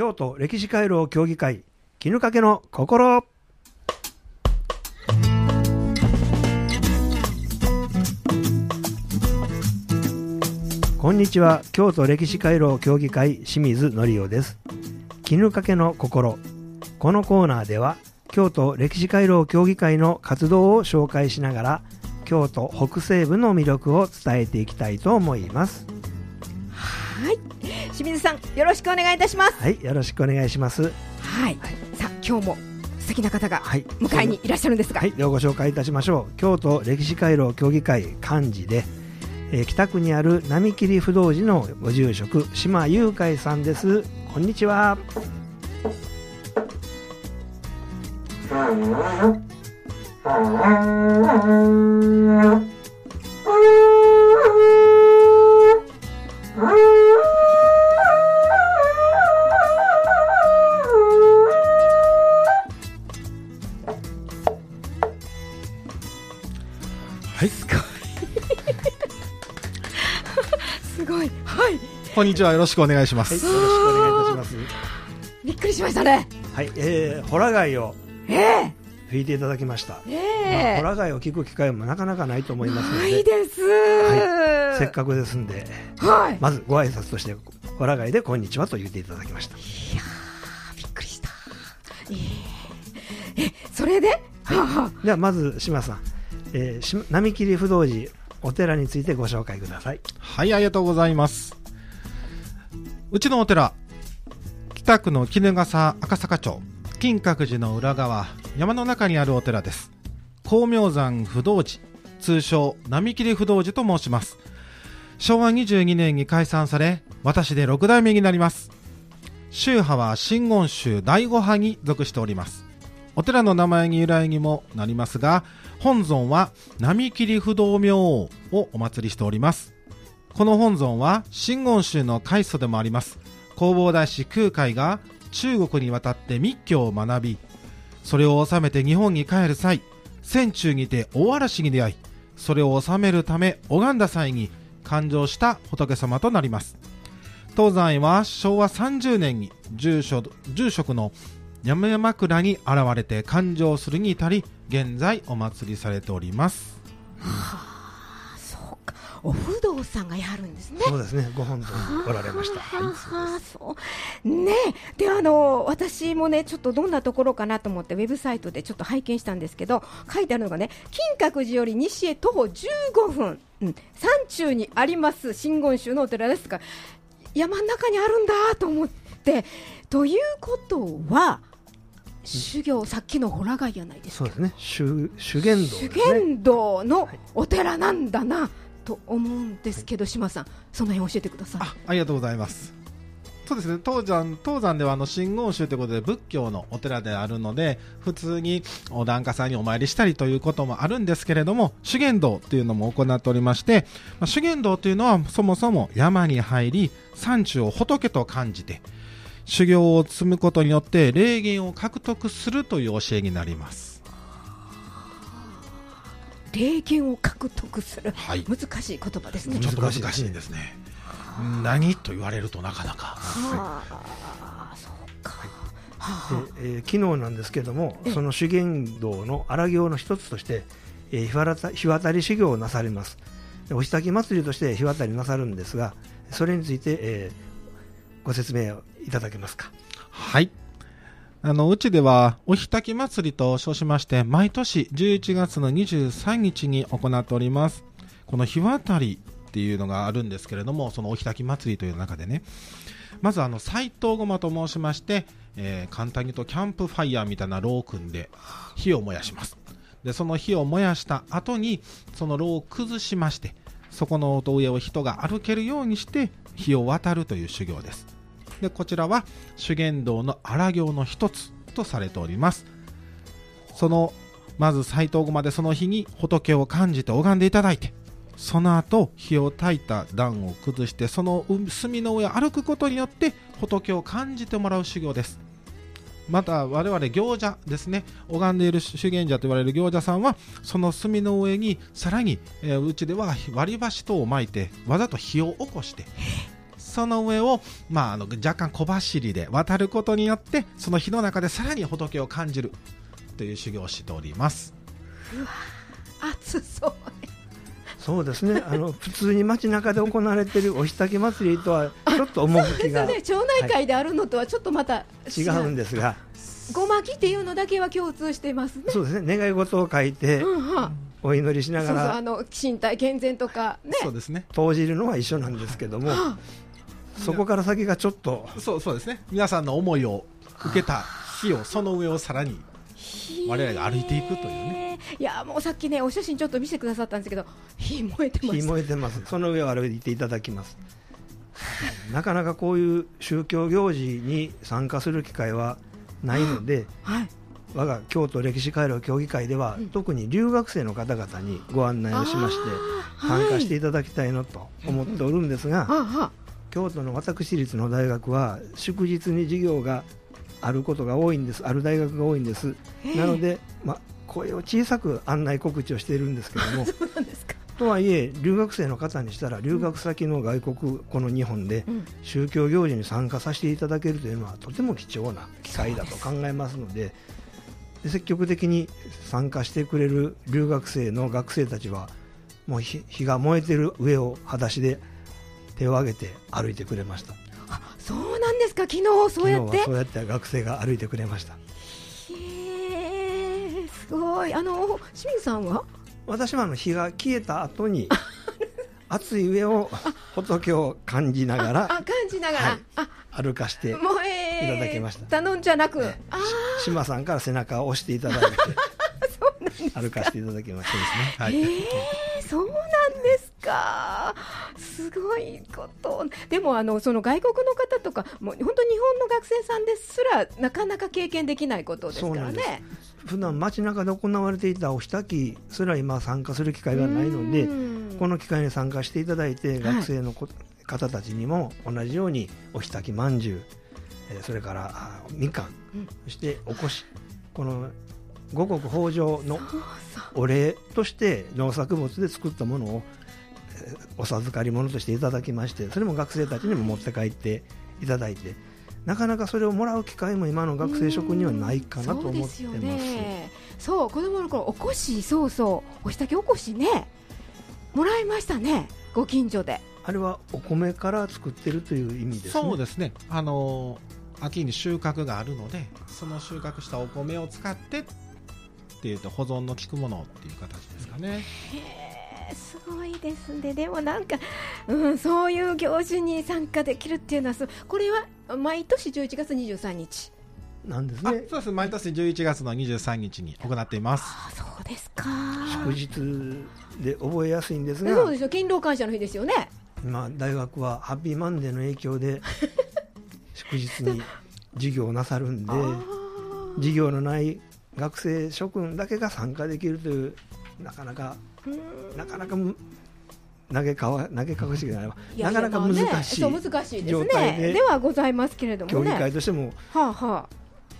[0.00, 1.62] 京都歴史回廊協議会
[1.98, 3.22] 絹かけの心。
[10.96, 14.58] こんにちは京都歴史回廊協議会清水則夫です。
[15.22, 16.38] 絹かけの心。
[16.98, 17.98] このコーナーでは
[18.28, 21.82] 京都歴史回廊協議会の活動を紹介しながら
[22.24, 25.86] 京都北西部の魅力を伝えていきたいと思います。
[26.72, 27.59] はい。
[28.00, 29.62] 清水さんよろしくお願いいたします。
[29.62, 30.84] はいよろしくお願いします。
[30.84, 30.92] はい、
[31.42, 31.56] はい。
[31.94, 32.56] さあ今日も
[32.98, 33.82] 素敵な方がはい。
[34.00, 36.32] 迎えにいらっしゃるんですが、はい、ではご紹介いたしましょう。
[36.38, 38.84] 京都歴史回廊協議会幹事で、
[39.52, 44.02] えー北区にある並切不動寺のご住職島雄海さんです。
[44.32, 44.96] こんにちは
[67.40, 67.64] はい、す
[71.06, 71.30] ごい。
[71.46, 71.80] はい。
[72.14, 72.52] こんにちは。
[72.52, 73.46] よろしくお願いしまはい、よす。
[73.46, 74.54] ろしくお願いいたします。
[75.42, 76.28] びっくりしましたね。
[76.54, 77.94] はい、えー、ホラ貝を
[78.28, 78.72] ええ。
[79.08, 80.22] 吹いていただきました、えまあ
[80.74, 83.00] えホラ貝を聞く機会もなかなかないと思いますので。
[83.00, 85.64] ないです、はせっかくですんで。
[85.96, 86.38] はい。
[86.42, 87.34] まずご挨拶として
[87.78, 89.56] ホラ貝でこんにちはと言っていただきました。
[89.56, 89.60] い
[89.96, 91.30] やーびっくりした。
[92.10, 92.14] え
[93.38, 93.44] え。
[93.46, 94.18] えそれで、は
[94.50, 96.00] あはあではまず島さん、
[96.52, 98.10] えー並切不動寺
[98.42, 101.56] お寺についてご紹介くださいはい、ありがとうございます。
[103.10, 103.74] うちのお寺、
[104.74, 106.62] 北区の衣笠赤坂町、
[107.00, 109.90] 金閣寺の裏側、山の中にあるお寺です。
[110.44, 111.80] 光明山不動寺、
[112.20, 114.38] 通称並切不動寺と申します。
[115.18, 118.70] 昭和22年に解散され、私で6代目になります。
[119.50, 122.69] 宗派は真言宗第五派に属しております。
[123.20, 125.44] お寺の名前に由来にもなりますが、
[125.78, 129.74] 本尊は並切不動明王をお祭りしております。
[130.32, 133.18] この本尊は真言宗の開祖でもあります。
[133.58, 135.00] 弘法大師空海が
[135.32, 137.36] 中国に渡って密教を学び、
[138.04, 139.82] それを収めて日本に帰る際、
[140.22, 141.94] 戦中にて大嵐に出会い、
[142.36, 144.50] それを収めるため拝んだ際に
[144.82, 146.78] 誕生した仏様となります。
[147.50, 150.22] 東山は昭和30年に住所
[150.54, 151.12] 住職の
[151.62, 156.80] 山々倉に現れて誕生するに至り、現在お祭りされております。
[157.22, 158.94] あそうか。
[159.22, 160.80] お不動さんがやるんですね。
[160.80, 161.30] そうですね。
[161.36, 162.60] ご本尊におられました。
[162.60, 163.76] はあはいはあそ
[164.24, 164.52] うね。
[164.68, 170.70] えであの私もねちょっとどんなところかなと思ってウェブサイトでちょっと拝見したんですけど書いてあるのがね
[171.18, 176.58] 金閣寺より西へ徒歩15分、うん、山中にあります真言宗のお寺ですが
[177.34, 179.44] 山の中にあるんだと思って。
[179.90, 181.40] ということは
[182.24, 184.24] 修行さっきのホラ貝じゃないですか。
[184.24, 184.54] そうですね。
[184.56, 188.50] 修修験道です修ね験道のお寺なんだな
[188.84, 191.60] と思うんですけど、島さんその辺教えてください。
[191.62, 192.80] あありがとうございます。
[193.50, 193.80] そうですね。
[193.84, 203.86] 東山東山ではあの真言宗ということで仏教のお寺であるので普通にお檀家さんにお参りしたりということもあるんですけれども修験道というのも行っておりまして、
[204.20, 208.82] まあ、修験道というのはそもそも山に入り山中を仏と感じて
[209.50, 214.00] 修行を積むことによって霊言を獲得するという教えになります。
[216.52, 218.44] 霊言を獲得する、はい。
[218.44, 219.58] 難しい言葉ですね。
[219.58, 220.76] ちょっと難難しいですね。
[221.64, 223.06] 何と言われるとなかなか。
[223.16, 223.82] は
[224.72, 225.32] あそうか、
[225.98, 228.12] はでえー昨日なんですけどもええ。
[228.12, 230.62] その修験道の荒行の一つとして、
[231.10, 233.18] えー日渡日渡り修行をなされます。
[233.68, 235.94] でお火焚き祭りとして日渡りなさるんですが
[236.30, 237.50] それについて、えー
[238.22, 239.70] ご説明をいただけますか？
[240.10, 240.50] はい。
[241.42, 247.82] あの、うちでは、おひたき祭りと称しまして、毎年11月の23日に行っております。
[248.26, 249.18] この日渡り
[249.48, 252.42] っていうのがあるんですけれども、そのおひたき祭りという中でね、
[253.22, 258.28] まずあの、斎藤ごまと申しまして、えー簡単に言うとキャンプファイヤーみたいな炉を組んで、
[258.76, 259.56] 火を燃やします。
[260.04, 261.80] で、その火を燃やした後に、
[262.14, 263.54] その炉を崩しまして、
[263.90, 268.19] そこの上を人が歩けるようにして、火を渡るという修行です。
[268.60, 269.24] でこちらは
[269.56, 272.66] 修験道の荒行の一つとされております。
[273.74, 274.12] その
[274.58, 277.94] まず斎藤駒でその日に仏を感じて拝んでいただいて
[278.36, 281.58] その後火を焚いた段を崩してその炭
[282.02, 285.38] の上を歩くことによって仏を感じてもらう修行です。
[286.28, 296.04] また我々行者ですね拝んでいる修験者と言われる行者さんはその炭の上にさらに、えーうちでは割り箸等を巻いてわざと火を起こして
[296.90, 302.72] その上を、まあ、あの若干小走りで渡ることによってその火の中でさらに仏を感じる
[303.38, 304.74] という修行をしております。
[306.20, 306.92] 暑そう。
[307.98, 308.62] そうですね。
[308.66, 315.04] あの普通に街中で行われているお火焚き祭りとはちょっと趣がね、町内会であるのとはちょっとまた
[315.36, 316.16] 違うんですが、
[316.72, 318.84] ごまきっていうのだけは共通してますね。
[318.88, 320.74] そうですね願い事を書いてうん。
[320.74, 323.92] はお祈りしなそうそうあがらの身体健全とかね。
[324.02, 324.46] そうですね。
[324.54, 326.10] 投じるのは一緒なんですけども
[327.20, 328.48] そこから先がちょっと。
[328.58, 329.22] そうそうですね。
[329.30, 330.24] 皆さんの思いを
[330.64, 331.04] 受けた
[331.40, 332.58] 火をその上をさらに
[333.48, 334.98] 我々が歩いていくというね。
[335.18, 337.44] いやもうさっきねお写真ちょっと見せてくださったんですけど
[337.78, 338.72] 火燃えてま火した。
[338.72, 339.22] 燃えてます。
[339.24, 340.76] その上を歩いていただきます。
[342.12, 345.78] なかなかこういう宗教行事に参加する機会は
[346.22, 347.28] ないのではい。
[347.74, 349.90] 我が京都歴史回廊協議会では、うん。
[349.90, 352.70] 特に留学生の方々にご案内をしまして
[353.20, 356.30] 参加してはいいただきたいなと思っておるんですが、はあは
[356.70, 360.04] 京都の私立の大学は祝日に授業が
[360.60, 362.76] あることが多いんですある大学が多いんです。
[363.04, 363.18] ええ。
[363.18, 366.84] なので、ま、声を小さく案内告知をしているんですけども。
[366.86, 367.54] そうなんですか。
[367.78, 372.04] とはいえ留学生の方にしたら留学先の外国この日本でうん。
[372.22, 377.14] 宗教行事に参加させていただけるというのはとても貴重な機会だと考えますので
[378.02, 378.86] で積極的に
[379.24, 382.10] 参加してくれる留学生の学生たちは
[382.66, 385.00] もう火火が燃えてる上を裸足で
[385.80, 387.32] 手を挙げて歩いてくれました
[387.70, 388.82] あそうなんですか。
[388.82, 389.78] 昨日そうやって？
[389.78, 389.84] 昨日は。
[389.86, 391.56] そうやって学生が歩いてくれましたへ
[393.84, 394.52] えすごい。
[394.52, 395.84] あの清水さんは？
[396.26, 398.08] 私はあの火が消えた後に
[399.08, 399.90] 熱い上を
[400.34, 402.64] 仏を感じながあら感じながら。
[402.70, 406.04] はいあ歩かしていただきました頼んじゃなく。
[406.30, 406.38] あ
[406.84, 408.56] 島さんから背中を押していただいて
[409.94, 411.34] 歩かせていただきましたですね。
[411.38, 412.76] はい、えー、そうなん
[413.22, 414.34] ですか、
[414.76, 422.82] すごいこと、でもあのその外国の方とか、もう本当、日本の学生さんですら、なかなか経験できないことですからね。
[423.26, 428.16] 普段街中で行われていたお火焚きすら今参加する機会がないのでうん。
[428.18, 429.80] この機会に参加していただいてはい。
[429.80, 430.48] 学生のこ
[430.84, 433.62] 方たちにも同じようにお火焚きまんじゅう
[434.32, 436.08] えーそれからあみかんうん。
[436.24, 437.04] そしておこし。
[437.52, 437.90] この
[438.54, 439.60] 五穀豊穣の
[440.34, 443.19] お礼として農作物で作ったものをえー
[444.16, 447.62] お授かり物としていただきましてそれも学生たちにも持って帰って
[448.02, 448.54] いただいて
[449.06, 452.62] なかなかそれをもらう機会も今の学生諸君にはないかなと思ってます。
[452.62, 453.50] そうですよね。
[453.78, 457.08] そう子供の頃おこしそうそうおひたきおこしね。
[457.94, 459.80] もらいましたねご近所で。
[460.04, 462.62] あれはお米から作ってるという意味ですね。
[462.62, 463.12] そうですね。
[463.30, 468.04] あのー秋に収穫があるのでその収穫したお米を使ってっ
[469.02, 471.44] ていうと保存の効くものっていう形ですかね
[472.54, 473.74] すごいですね。
[473.74, 474.36] でもなんか、
[474.88, 478.26] うん、そういう行事に参加できるっていうのはそうこれは
[478.56, 480.32] 毎年11月23日。
[480.36, 480.40] あ
[480.90, 481.44] なんですね。
[481.48, 481.72] そうです。
[481.72, 484.24] 毎年11月の23日に行っています。
[484.26, 485.24] あそうですか。
[485.84, 486.08] 祝日
[487.02, 489.68] で覚えやすいんですが、そうですよ勤労感謝の日ですよね。
[490.02, 492.40] 今大学はハッピーマンデーの影響で
[493.52, 494.22] 祝日に
[494.74, 495.72] 授業をなさるんで
[496.76, 497.60] 授業のない
[497.96, 500.34] 学生諸君だけが参加できるという
[500.82, 501.36] なかなか
[501.66, 502.76] うんなかなかむ
[503.72, 506.00] 投げかわ投げかわしくないなかなか難し
[506.38, 510.48] いまあねそう難しいです状態でねではございますけれども競技ね会としてもはあは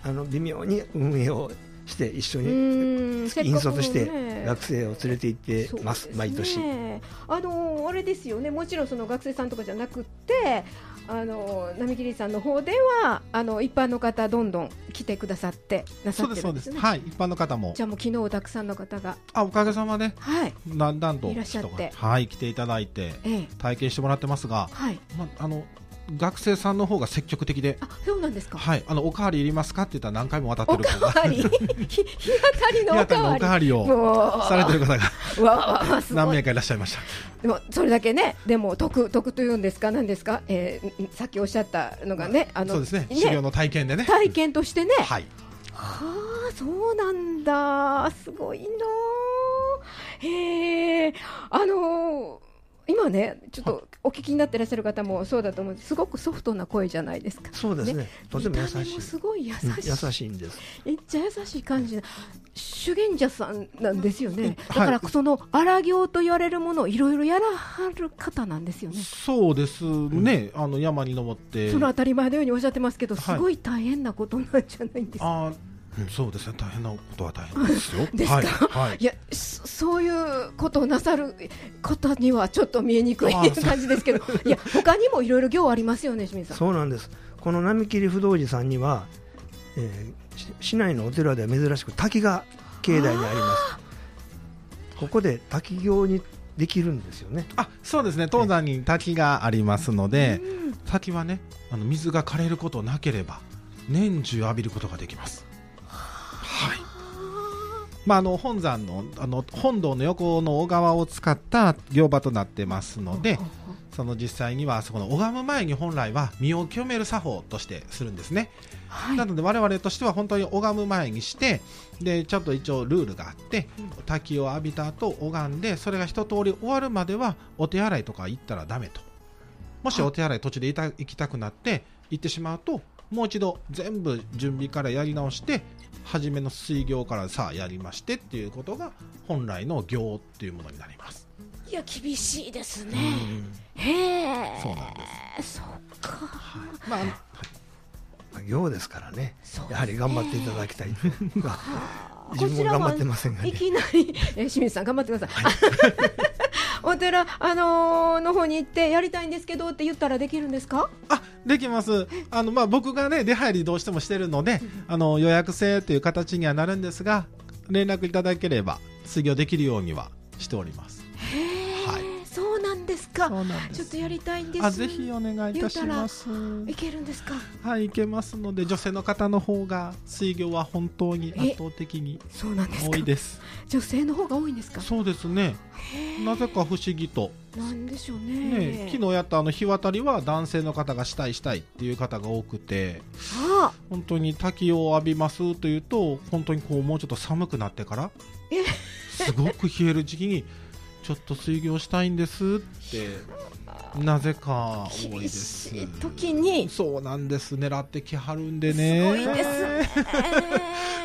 [0.05, 0.09] あ。
[0.09, 1.51] あの微妙に運営を
[1.91, 4.44] して一緒うに引率してね。
[4.47, 6.15] 学生を連れて行ってますね。
[6.17, 6.59] 毎年。
[7.29, 8.51] あのあれですよね。
[8.51, 10.65] もちろんその学生さんとかじゃなくて
[11.09, 16.81] あの並木さんの方ではあの一般の方どんどん来てくださってなさそうですそうでってるんです。
[16.81, 17.73] ねすはい一般の方も。
[17.77, 19.17] じゃあもう昨日たくさんの方が。
[19.32, 20.13] あおかげさまで。
[20.19, 20.55] はい。
[20.67, 21.93] だんだんといらっしゃって。
[21.94, 23.49] はい来ていただいてええ。
[23.59, 25.01] 体験してもらってますが、はい。
[25.19, 25.65] まあの
[26.17, 28.58] 学生さんの方が積極的であそうなんですか。
[28.58, 31.12] はい、あのおかわりいりますかって言ったら何回も渡っておる子が。
[31.12, 31.36] かわり。
[31.88, 33.05] ひ日当たりのおかわり。
[33.05, 37.00] 日当たりのおかわりをされてる方が 何名かいらっしゃいました。
[37.43, 43.06] でもそれだけね、でも得得というんですか、なんですか、えー、さっきおっしゃったのがね、あのそうですね。
[43.10, 44.05] 修行の体験でね。
[44.05, 45.24] 体験としてね、はい。
[45.72, 46.05] は
[46.50, 48.67] あ、そうなんだ、すごいな。
[48.67, 48.70] あ。
[50.19, 51.14] へえ、
[51.50, 52.49] あのー
[52.91, 55.89] 今ね、ちょっとお聞きになってらっしゃる方もそうだと思うんです。
[55.89, 57.51] すごくソフトな声じゃないですか。
[57.53, 58.09] そうですね。
[58.31, 59.01] とても優しい。
[59.01, 59.67] すごい優しい。
[59.69, 60.59] うん優しいんです。
[60.85, 62.03] めっちゃ優しい感じな
[62.55, 64.56] 修験者さんなんですよね。
[64.69, 68.97] だはいからその荒行と言われるものをいろいろやらはる方なんですよね。
[69.01, 71.70] そうですね、あの山に登って。
[71.70, 73.37] その当たり前のようにおっしゃってますけど、はい。
[73.37, 75.47] すごい大変なことなんじゃないんですか。
[75.47, 75.53] あ
[75.99, 76.09] うん。
[76.09, 76.55] そうですね。
[76.56, 78.06] 大変なことは大変ですよ。
[78.15, 78.37] ですか？
[78.37, 78.47] はい、
[78.91, 78.97] はい。
[79.01, 81.35] いやそそういうことをなさる
[81.82, 86.59] 方にはちょっと見えにくい感じですけど、 いや他にもいろいろ行ありますよね、清水さん。
[86.59, 87.11] そうなんです。
[87.41, 89.06] この並木不動寺さんには、
[89.77, 92.44] えーし市内のお寺では珍しく滝が
[92.82, 94.97] 境内にあります。
[94.99, 96.23] ここで滝行に
[96.56, 97.47] できるんですよね。
[97.56, 98.27] あそうですね。
[98.31, 100.73] 東山に滝がありますのでうん。
[100.87, 103.41] 滝はねあの水が枯れることなければ
[103.89, 105.44] 年中浴びることができます。
[105.51, 105.59] はい
[108.06, 113.38] まあ、あの本山のあの本堂の横の小川を使った行場となってますので
[113.92, 118.50] その実際にはそこの拝む前に本来は身を清める作法としてするんですね、
[118.88, 119.16] はい。
[119.16, 121.60] なので我々としては本当に拝む前にして
[122.00, 123.69] でちょっと一応ルールがあって、
[124.06, 129.00] 滝を浴びた後拝んでそれが一通り終わるまではお手洗いとか行ったらダメと。
[129.82, 132.80] もしお手洗い途中で行きたくなって行ってしまうと
[133.10, 135.62] もう一度全部準備からやり直して
[136.05, 138.93] 初めの水行からさあやりましてっていうことが
[139.26, 141.29] 本来の行っていうものになります、
[141.69, 142.93] いや厳しいですね。
[143.76, 143.82] うん。
[143.82, 144.60] へえ。
[144.62, 145.58] そうなんです。
[145.58, 145.64] そっ
[146.00, 146.19] か。
[146.88, 149.36] まああの行ですからね。
[149.70, 150.88] やはり頑張っていただきたい
[152.32, 153.48] 自分も頑張ってませんがね。
[153.48, 156.30] いきなり、え清水さん頑張ってください。
[156.91, 160.91] お寺、あのーの方に行ってやりたいんですけどって言ったらできるんですか？
[161.09, 162.06] あできます。
[162.31, 167.27] あの、まあ、僕がね出入りどうしてもしてるのであの予約制という形にはなるんですが
[167.70, 171.05] 連絡いただければ水行できるようにはしております
[172.91, 173.31] ですか？
[173.73, 174.65] ちょっとやりたいんです。
[174.65, 176.29] あぜひお願いいたします
[176.67, 177.35] いけるんですか？
[177.63, 183.03] はい行けますので女性の方の方が水行は本当に圧倒的に多い。
[183.05, 184.81] です女性の方が多いんですか？
[184.81, 185.55] そうですね
[186.25, 188.89] なぜか不思議と、なんでしょうねね。
[188.93, 193.01] 昨日やったあの日渡りは男性の方がしたいしたいっていう方が多くて
[193.37, 198.11] あ本当に滝を浴びますというと本当にこうもうちょっと寒くなってから
[199.11, 200.44] すごく冷える時期に
[201.10, 203.08] ちょっと水行したいんですって。
[203.98, 205.70] なぜか多い厳です。
[205.70, 206.69] しい時に？
[206.69, 207.56] そうなんです。
[207.56, 208.82] 狙ってきはるんですご
[209.17, 209.90] ねいですね。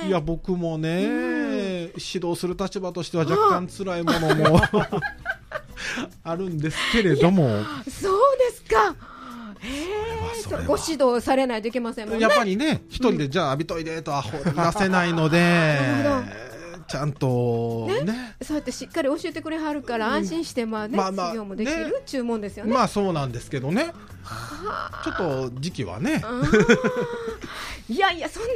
[0.08, 1.92] いや僕もね、指
[2.24, 4.62] 導する立場としては若干辛いものも
[6.24, 7.64] あるんですけれども。
[7.90, 8.96] そうですか。
[9.58, 12.22] へえ、それはそうご指導されないといけませんもんね。
[12.22, 14.24] やっぱりね一人でじゃあ浴びといでとは
[14.74, 15.80] 出せないので
[16.96, 18.36] ちゃんとね。
[18.42, 21.78] そうやってしっかり教えてくれはるから安心してまあね、まあまあ授業もできね。
[21.84, 22.74] る注文ですよね。
[22.74, 23.92] まあそうなんですけどね。
[25.04, 26.24] ちょっと時期はね。
[27.88, 28.50] いやいやそんな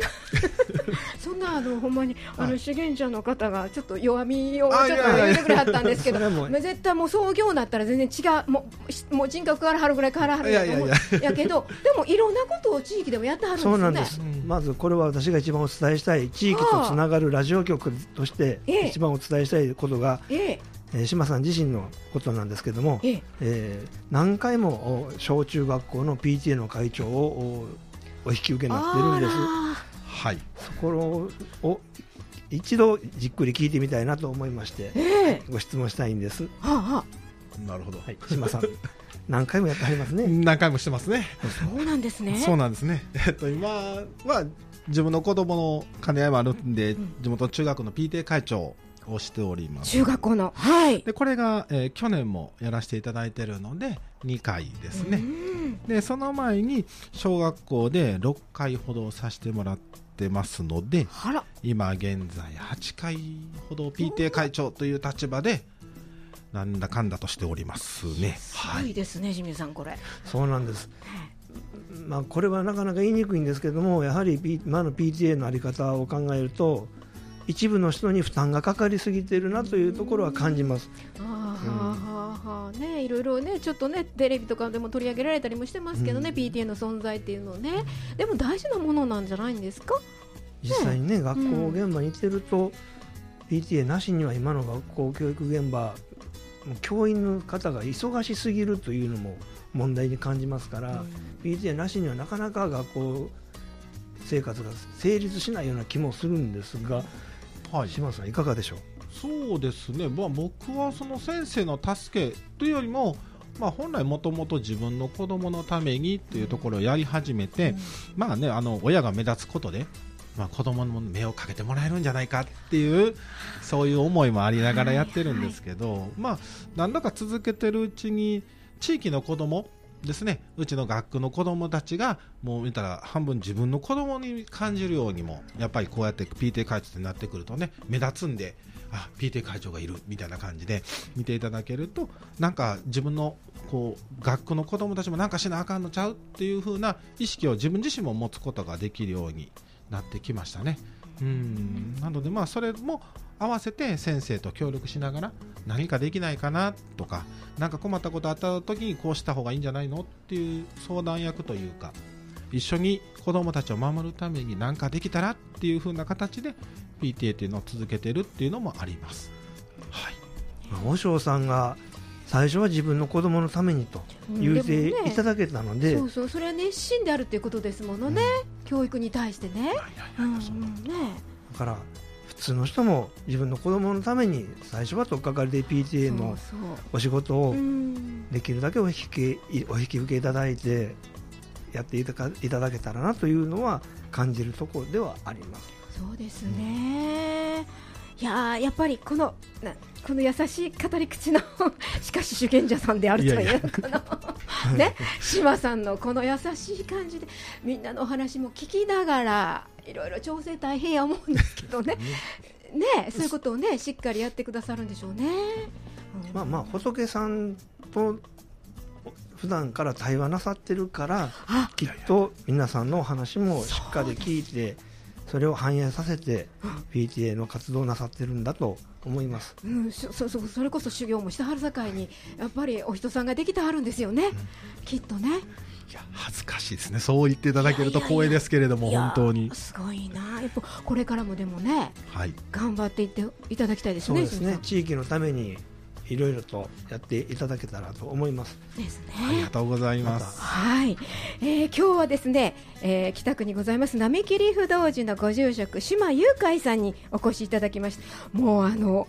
[1.20, 6.20] そんなあのほんまにあのはい資源者の方がちょっと弱みをちょっと言ってくれはったんですけど
[6.60, 10.88] 絶対もう創業になったら全然違うもうしもう人格変わらはるぐらい変わらはるんやと思う。
[10.88, 10.92] い
[11.22, 18.88] やけどでもいろんなことを地域でもやってはるんですよねまずこれは私が一番お伝えしたい地域とつながるラジオ局としてええ。
[18.88, 20.62] 一番お伝えしたいことが、ええ。
[20.92, 23.24] えー島さん自身のことなんですけども、ええ。
[23.42, 27.68] えー何回もお小中学校の PTA の会長を
[28.26, 29.32] おお引き受けになってるんです。
[29.32, 29.76] あ
[30.08, 30.40] はい。
[30.58, 31.30] そこ
[31.62, 31.80] を
[32.50, 37.06] 一度じっくり聞いてみたいなと思いましてご質問したいんです、はあは
[37.68, 38.62] なるほど、はい、島さん
[39.30, 40.26] 何回もやってはりますね。
[40.44, 41.28] 何回もしてますね。
[41.44, 42.38] あそうなんですね。
[42.40, 43.04] そうなんですね。
[43.28, 44.46] えっと今は
[44.88, 47.14] 自分の子供の兼ね合いもあるんで、ん。
[47.22, 48.76] 地元中学校の PTA 会長
[49.08, 49.92] をしております。
[49.92, 51.04] 中学校のはい。
[51.04, 55.78] でこれが、えー去年もやらせていただいているので2回ですね、うん。
[55.88, 59.78] でその前に小学校で6回ほどさせてもらっ
[60.18, 61.08] てますので
[61.62, 63.18] 今現在8回
[63.70, 65.64] ほど PTA 会長という立場で
[66.54, 68.36] なんだかんだとしておりますね。
[68.40, 68.84] すはい。
[68.84, 69.98] ごいですね清水さんこれ。
[70.26, 70.90] そうなんです、
[72.08, 76.88] まあ、これはなかなか言いにくいんですけどもやはり、P、今の PTA の在り方を考えると
[77.48, 80.90] 一部の人に負担がかかりすぎているなというところは感じます。
[81.18, 86.36] はあはあはあねいろいろねちょっとねテレビとかでも取り上げられたりもしてますけどね、うん。
[86.36, 87.72] PTA の存在っていうのね。
[88.18, 90.00] でも大事なものなんじゃないんですか？
[90.62, 92.72] 実際にね、学校現場に行ってると、
[93.50, 95.96] PTA なしには今の学校教育現場
[96.82, 99.38] 教員の方が忙しすぎるというのも
[99.74, 101.04] 問題に感じますから、
[101.44, 103.30] PTA なしにはなかなか学校
[104.26, 107.04] 生活が成立しないような気もするんですが、
[107.72, 107.90] はい。
[107.90, 108.80] 島さんいかがでしょう？
[109.12, 113.18] そうですね、まあ、僕はその先生の助けというよりも、
[113.60, 117.76] まあ、本来もともと自分の子供のためにっていうところをやり始めて、
[118.16, 119.88] まあね、あの親が目立つことで、
[120.40, 123.14] まあ、子供の目をかけてもらえるんじゃないかっていう
[123.62, 126.40] そういう思いもありながらやってるんですけど、まあ、
[126.78, 128.42] なんだか続けてるうちに
[128.80, 129.70] 地域の子供
[130.02, 138.56] ですねうちの学区の子供たちがもう見たら半分自分の子供に感じるようにもやっぱりこうやって PT 会長になってくるとね目立つんで
[138.92, 140.84] あ PTA 会長がいるみたいな感じで
[141.16, 143.36] 見ていただけるとなんか自分の
[143.70, 149.52] こう学区の子供たちもなんかしなあかんのちゃうっていう風な意識を自分自身も持つことができるように
[149.90, 150.78] なってきましたね。
[151.22, 153.02] うんなのでまあそれも
[153.40, 155.32] 合わせて先生と協力しながら
[155.68, 157.26] 何かできないかなとか
[157.58, 161.94] 何か困ったことあった時にこうした方がいいんじゃないのっていう相談役というか
[162.52, 166.54] 一緒に子どもたちを守るために何かできたらっていう風な形で
[167.02, 169.32] PTA っていうのを続けてるっていうのもあります。
[169.92, 170.14] はい
[170.86, 171.78] 和尚さんが
[172.30, 178.22] 最初は自分の子供のためにと言うていただけたので、そうそうそれは熱心であるっていうことですものね、
[178.66, 179.74] 教育に対してね。
[181.54, 181.76] だから
[182.28, 186.38] 普通の人も自分の子供のために最初は取っかかりで PTA の
[186.94, 187.56] お仕事を
[188.32, 190.94] できるだけお引きお引き受けいただいて
[191.74, 193.82] やっていたかいただけたらなというのは
[194.12, 195.68] 感じるところではあります。
[195.98, 197.66] そうですね。
[198.22, 199.74] いやーやっぱりこのな
[200.06, 201.40] この優しい語り口の
[202.02, 203.92] しかし主権者さんであるというこの
[204.78, 207.28] ね島さんのこの優しい感じで
[207.64, 211.98] みんなのお話も聞きながらいろいろ調整大変や思うんですけどね。
[212.74, 215.26] ねそういうことをねしっかりやってくださるんでしょうね。
[216.26, 216.34] うん。
[216.34, 217.56] まあまあ仏さん
[217.92, 218.20] と
[219.38, 221.72] 普段から対話なさってるからあ。
[221.76, 224.78] きっと皆さんのお話もしっかり聞いて
[225.32, 226.48] それを反映させて
[226.94, 229.56] PTA の活動をなさってるんだと思います。
[229.64, 234.30] うん、そそそそれこそ修行もしてはるさかいにやっぱりお人さんができてはるんですよね、
[234.86, 235.30] きっとね。
[235.90, 237.00] いや恥ずかしいですね。
[237.00, 238.20] そう言っていただけるといやいやいや。
[238.20, 239.50] 光栄ですけれどもいや本当に。
[239.54, 240.42] すごいな。
[240.42, 242.34] やっぱこれからもでもねはい。
[242.52, 244.28] 頑張っていっていただきたいですね。
[244.28, 244.60] そうですね。
[244.62, 245.58] 地域のために
[246.10, 248.58] いろいろとやっていただけたらと思います。
[248.78, 249.14] ですね。
[249.30, 250.42] ありがとうございます。
[250.42, 250.98] はい、
[251.42, 258.38] えー今日はですね、えー北区にございます並木理不動寺のご住職島雄海さんにお越しいただきました。
[258.38, 259.08] もうあの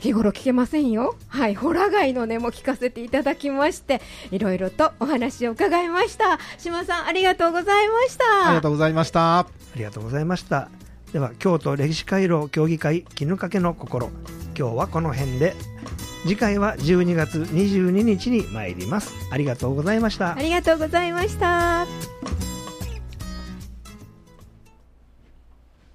[0.00, 1.16] 日頃聞けませんよ。
[1.28, 6.38] はいホラ貝の音も聞かせていただきましていろいろとお話を伺いました。
[6.58, 8.46] 島さんありがとうございました。
[8.46, 9.38] ありがとうございました。
[9.38, 10.68] ありがとうございました。
[11.12, 14.10] では京都歴史回廊協議会絹かけの心。
[14.58, 15.54] 今日はこの辺で
[16.22, 19.12] 次回は12月22日に参ります。
[19.30, 20.40] ありがとうございましたあ。
[20.40, 21.86] りがとうございました